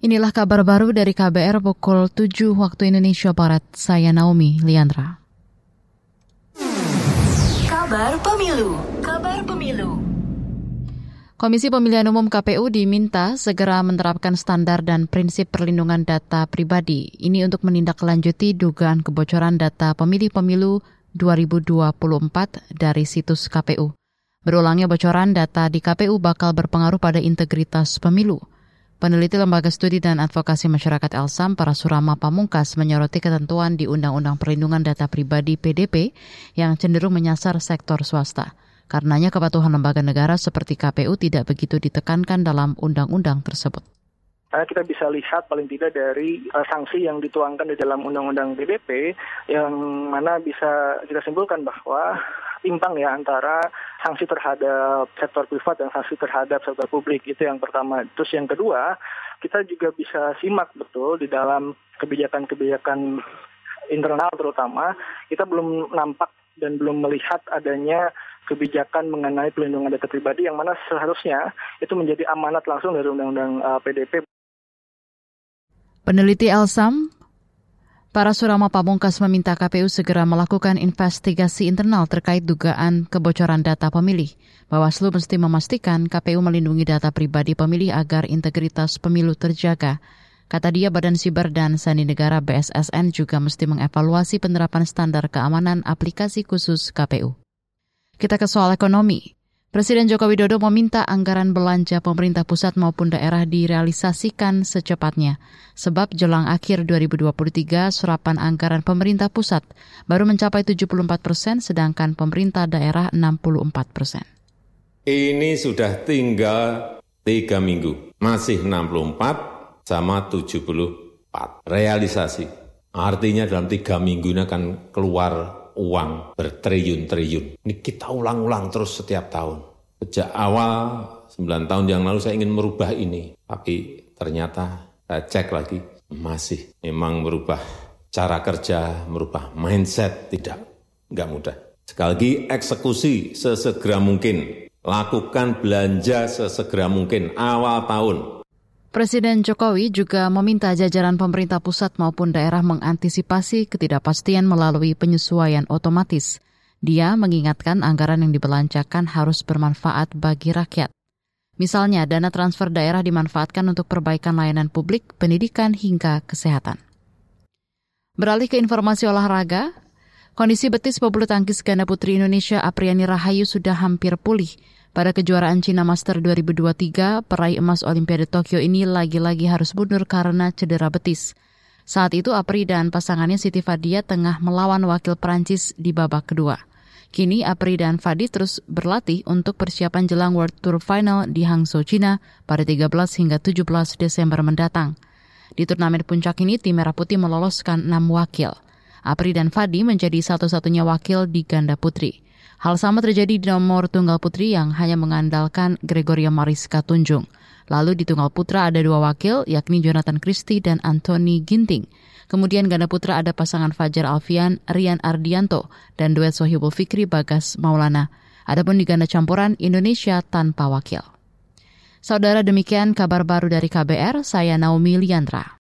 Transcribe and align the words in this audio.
Inilah 0.00 0.32
kabar 0.32 0.64
baru 0.64 0.96
dari 0.96 1.12
KBR 1.12 1.60
pukul 1.60 2.08
7 2.08 2.56
waktu 2.56 2.88
Indonesia 2.88 3.36
Barat. 3.36 3.60
Saya 3.76 4.16
Naomi 4.16 4.56
Liandra. 4.64 5.20
Kabar 7.68 8.16
Pemilu. 8.24 8.80
Kabar 9.04 9.44
Pemilu. 9.44 10.00
Komisi 11.36 11.68
Pemilihan 11.68 12.08
Umum 12.08 12.32
KPU 12.32 12.72
diminta 12.72 13.36
segera 13.36 13.84
menerapkan 13.84 14.40
standar 14.40 14.80
dan 14.80 15.04
prinsip 15.04 15.52
perlindungan 15.52 16.08
data 16.08 16.48
pribadi. 16.48 17.12
Ini 17.20 17.44
untuk 17.52 17.68
menindaklanjuti 17.68 18.56
dugaan 18.56 19.04
kebocoran 19.04 19.60
data 19.60 19.92
pemilih 19.92 20.32
pemilu 20.32 20.80
2024 21.12 22.72
dari 22.72 23.04
situs 23.04 23.52
KPU. 23.52 23.92
Berulangnya 24.48 24.88
bocoran 24.88 25.36
data 25.36 25.68
di 25.68 25.84
KPU 25.84 26.16
bakal 26.16 26.56
berpengaruh 26.56 26.96
pada 26.96 27.20
integritas 27.20 28.00
pemilu. 28.00 28.40
Peneliti 29.00 29.40
Lembaga 29.40 29.72
Studi 29.72 29.96
dan 29.96 30.20
Advokasi 30.20 30.68
Masyarakat 30.68 31.16
Elsam, 31.16 31.56
para 31.56 31.72
Surama 31.72 32.20
Pamungkas, 32.20 32.76
menyoroti 32.76 33.24
ketentuan 33.24 33.80
di 33.80 33.88
Undang-Undang 33.88 34.36
Perlindungan 34.36 34.84
Data 34.84 35.08
Pribadi 35.08 35.56
PDP 35.56 36.12
yang 36.52 36.76
cenderung 36.76 37.16
menyasar 37.16 37.56
sektor 37.64 38.04
swasta. 38.04 38.52
Karenanya 38.92 39.32
kepatuhan 39.32 39.72
lembaga 39.72 40.04
negara 40.04 40.36
seperti 40.36 40.76
KPU 40.76 41.16
tidak 41.16 41.48
begitu 41.48 41.80
ditekankan 41.80 42.44
dalam 42.44 42.76
undang-undang 42.76 43.40
tersebut. 43.40 43.80
Kita 44.52 44.84
bisa 44.84 45.08
lihat 45.08 45.48
paling 45.48 45.64
tidak 45.64 45.96
dari 45.96 46.44
uh, 46.52 46.66
sanksi 46.68 47.00
yang 47.00 47.24
dituangkan 47.24 47.72
di 47.72 47.80
dalam 47.80 48.04
Undang-Undang 48.04 48.52
PDP 48.60 49.16
yang 49.48 49.72
mana 50.12 50.36
bisa 50.44 51.00
kita 51.08 51.24
simpulkan 51.24 51.64
bahwa 51.64 52.20
timpang 52.60 52.96
ya 52.96 53.12
antara 53.16 53.60
sanksi 54.04 54.28
terhadap 54.28 55.08
sektor 55.16 55.44
privat 55.48 55.76
dan 55.80 55.88
sanksi 55.92 56.16
terhadap 56.16 56.60
sektor 56.64 56.86
publik 56.88 57.24
itu 57.24 57.40
yang 57.40 57.60
pertama. 57.60 58.04
Terus 58.16 58.30
yang 58.36 58.48
kedua, 58.48 58.96
kita 59.40 59.64
juga 59.64 59.92
bisa 59.96 60.36
simak 60.40 60.72
betul 60.76 61.16
di 61.16 61.28
dalam 61.28 61.72
kebijakan-kebijakan 62.00 63.20
internal 63.90 64.30
terutama 64.38 64.94
kita 65.26 65.44
belum 65.44 65.90
nampak 65.90 66.30
dan 66.60 66.76
belum 66.76 67.02
melihat 67.02 67.40
adanya 67.50 68.12
kebijakan 68.46 69.08
mengenai 69.08 69.50
pelindungan 69.54 69.94
data 69.94 70.06
pribadi 70.10 70.44
yang 70.44 70.58
mana 70.58 70.76
seharusnya 70.90 71.54
itu 71.80 71.92
menjadi 71.96 72.28
amanat 72.30 72.66
langsung 72.66 72.92
dari 72.92 73.06
Undang-Undang 73.06 73.82
PDP. 73.86 74.26
Peneliti 76.04 76.50
Elsam 76.50 77.19
Para 78.10 78.34
Surama 78.34 78.66
Pamungkas 78.74 79.22
meminta 79.22 79.54
KPU 79.54 79.86
segera 79.86 80.26
melakukan 80.26 80.74
investigasi 80.82 81.70
internal 81.70 82.10
terkait 82.10 82.42
dugaan 82.42 83.06
kebocoran 83.06 83.62
data 83.62 83.86
pemilih. 83.86 84.34
Bawaslu 84.66 85.14
mesti 85.14 85.38
memastikan 85.38 86.10
KPU 86.10 86.42
melindungi 86.42 86.82
data 86.82 87.14
pribadi 87.14 87.54
pemilih 87.54 87.94
agar 87.94 88.26
integritas 88.26 88.98
pemilu 88.98 89.38
terjaga. 89.38 90.02
Kata 90.50 90.74
dia, 90.74 90.90
Badan 90.90 91.14
Siber 91.14 91.54
dan 91.54 91.78
Sandi 91.78 92.02
Negara 92.02 92.42
BSSN 92.42 93.14
juga 93.14 93.38
mesti 93.38 93.70
mengevaluasi 93.70 94.42
penerapan 94.42 94.82
standar 94.82 95.30
keamanan 95.30 95.86
aplikasi 95.86 96.42
khusus 96.42 96.90
KPU. 96.90 97.38
Kita 98.18 98.42
ke 98.42 98.50
soal 98.50 98.74
ekonomi. 98.74 99.38
Presiden 99.70 100.10
Joko 100.10 100.26
Widodo 100.26 100.58
meminta 100.58 101.06
anggaran 101.06 101.54
belanja 101.54 102.02
pemerintah 102.02 102.42
pusat 102.42 102.74
maupun 102.74 103.14
daerah 103.14 103.46
direalisasikan 103.46 104.66
secepatnya. 104.66 105.38
Sebab 105.78 106.10
jelang 106.10 106.50
akhir 106.50 106.90
2023, 106.90 107.94
serapan 107.94 108.42
anggaran 108.42 108.82
pemerintah 108.82 109.30
pusat 109.30 109.62
baru 110.10 110.26
mencapai 110.26 110.66
74 110.66 111.22
persen, 111.22 111.62
sedangkan 111.62 112.18
pemerintah 112.18 112.66
daerah 112.66 113.14
64 113.14 113.94
persen. 113.94 114.26
Ini 115.06 115.54
sudah 115.54 116.02
tinggal 116.02 116.98
tiga 117.22 117.62
minggu, 117.62 118.18
masih 118.18 118.66
64 118.66 119.86
sama 119.86 120.26
74. 120.26 121.62
Realisasi, 121.62 122.50
artinya 122.90 123.46
dalam 123.46 123.70
tiga 123.70 124.02
minggu 124.02 124.34
ini 124.34 124.42
akan 124.42 124.90
keluar 124.90 125.59
uang 125.76 126.34
bertriliun-triliun. 126.34 127.60
Ini 127.60 127.74
kita 127.78 128.10
ulang-ulang 128.10 128.72
terus 128.72 128.98
setiap 128.98 129.30
tahun. 129.30 129.58
Sejak 130.00 130.32
awal 130.32 131.04
9 131.28 131.70
tahun 131.70 131.86
yang 131.86 132.02
lalu 132.02 132.18
saya 132.18 132.34
ingin 132.40 132.50
merubah 132.50 132.90
ini. 132.90 133.36
Tapi 133.44 134.08
ternyata 134.16 134.88
saya 135.04 135.22
cek 135.28 135.46
lagi, 135.52 135.78
masih 136.16 136.74
memang 136.82 137.22
merubah 137.22 137.60
cara 138.10 138.42
kerja, 138.42 139.06
merubah 139.06 139.52
mindset, 139.54 140.32
tidak. 140.32 140.58
Nggak 141.12 141.28
mudah. 141.28 141.56
Sekali 141.84 142.08
lagi 142.14 142.30
eksekusi 142.48 143.34
sesegera 143.36 143.98
mungkin. 144.00 144.66
Lakukan 144.80 145.60
belanja 145.60 146.24
sesegera 146.24 146.88
mungkin 146.88 147.36
awal 147.36 147.84
tahun 147.84 148.39
Presiden 148.90 149.46
Jokowi 149.46 149.94
juga 149.94 150.26
meminta 150.34 150.74
jajaran 150.74 151.14
pemerintah 151.14 151.62
pusat 151.62 151.94
maupun 151.94 152.34
daerah 152.34 152.58
mengantisipasi 152.58 153.70
ketidakpastian 153.70 154.42
melalui 154.42 154.98
penyesuaian 154.98 155.62
otomatis. 155.70 156.42
Dia 156.82 157.14
mengingatkan 157.14 157.86
anggaran 157.86 158.26
yang 158.26 158.34
dibelanjakan 158.34 159.06
harus 159.14 159.46
bermanfaat 159.46 160.10
bagi 160.18 160.50
rakyat. 160.50 160.90
Misalnya, 161.54 162.02
dana 162.02 162.34
transfer 162.34 162.66
daerah 162.66 162.98
dimanfaatkan 163.06 163.62
untuk 163.70 163.86
perbaikan 163.86 164.34
layanan 164.34 164.66
publik, 164.66 165.14
pendidikan, 165.22 165.70
hingga 165.70 166.26
kesehatan. 166.26 166.82
Beralih 168.18 168.50
ke 168.50 168.58
informasi 168.58 169.06
olahraga, 169.06 169.70
kondisi 170.34 170.66
betis 170.66 170.98
pebulu 170.98 171.30
tangkis 171.30 171.62
ganda 171.62 171.86
putri 171.86 172.18
Indonesia 172.18 172.58
Apriani 172.58 173.06
Rahayu 173.06 173.46
sudah 173.46 173.78
hampir 173.78 174.18
pulih. 174.18 174.50
Pada 174.90 175.14
kejuaraan 175.14 175.62
Cina 175.62 175.86
Master 175.86 176.18
2023, 176.18 177.22
peraih 177.22 177.62
emas 177.62 177.86
Olimpiade 177.86 178.26
Tokyo 178.26 178.58
ini 178.58 178.82
lagi-lagi 178.82 179.46
harus 179.46 179.70
mundur 179.78 180.02
karena 180.02 180.50
cedera 180.50 180.90
betis. 180.90 181.38
Saat 181.86 182.10
itu 182.18 182.34
Apri 182.34 182.66
dan 182.66 182.90
pasangannya 182.90 183.38
Siti 183.38 183.62
Fadia 183.62 184.02
tengah 184.02 184.42
melawan 184.42 184.82
wakil 184.82 185.14
Perancis 185.14 185.78
di 185.78 185.94
babak 185.94 186.34
kedua. 186.34 186.58
Kini 187.14 187.46
Apri 187.46 187.78
dan 187.78 188.02
Fadi 188.02 188.26
terus 188.26 188.58
berlatih 188.66 189.22
untuk 189.30 189.54
persiapan 189.54 190.10
jelang 190.10 190.34
World 190.34 190.58
Tour 190.58 190.82
Final 190.82 191.30
di 191.30 191.46
Hangzhou, 191.46 191.86
China 191.86 192.18
pada 192.50 192.66
13 192.66 192.90
hingga 192.90 193.38
17 193.38 193.62
Desember 193.94 194.42
mendatang. 194.42 194.98
Di 195.54 195.70
turnamen 195.70 196.02
puncak 196.02 196.42
ini, 196.42 196.58
tim 196.58 196.74
Merah 196.74 196.94
Putih 196.94 197.18
meloloskan 197.18 197.86
6 197.86 198.10
wakil. 198.10 198.58
Apri 199.06 199.38
dan 199.38 199.54
Fadi 199.54 199.86
menjadi 199.86 200.18
satu-satunya 200.18 200.82
wakil 200.82 201.30
di 201.30 201.46
ganda 201.46 201.78
putri. 201.78 202.26
Hal 202.60 202.76
sama 202.76 203.00
terjadi 203.00 203.40
di 203.40 203.48
nomor 203.48 203.88
tunggal 203.88 204.20
putri 204.20 204.52
yang 204.52 204.76
hanya 204.76 204.92
mengandalkan 205.00 205.80
Gregoria 205.80 206.28
Mariska 206.28 206.84
Tunjung. 206.84 207.24
Lalu 207.72 207.96
di 207.96 208.04
tunggal 208.04 208.28
putra 208.28 208.68
ada 208.68 208.76
dua 208.84 209.00
wakil, 209.00 209.48
yakni 209.48 209.80
Jonathan 209.80 210.20
Christie 210.20 210.60
dan 210.60 210.76
Anthony 210.84 211.40
Ginting. 211.40 211.88
Kemudian 212.28 212.68
ganda 212.68 212.84
putra 212.84 213.16
ada 213.16 213.32
pasangan 213.32 213.72
Fajar 213.72 214.04
Alfian, 214.04 214.60
Rian 214.68 215.00
Ardianto, 215.00 215.72
dan 215.96 216.12
duet 216.12 216.36
Sohibul 216.36 216.68
Fikri 216.68 217.08
Bagas 217.08 217.56
Maulana. 217.56 218.12
Adapun 218.44 218.76
di 218.76 218.84
ganda 218.84 219.08
campuran, 219.08 219.56
Indonesia 219.56 220.20
tanpa 220.20 220.68
wakil. 220.68 221.00
Saudara 222.04 222.44
demikian 222.44 222.92
kabar 222.92 223.24
baru 223.24 223.48
dari 223.48 223.72
KBR, 223.72 224.20
saya 224.20 224.60
Naomi 224.60 225.00
Liandra. 225.00 225.56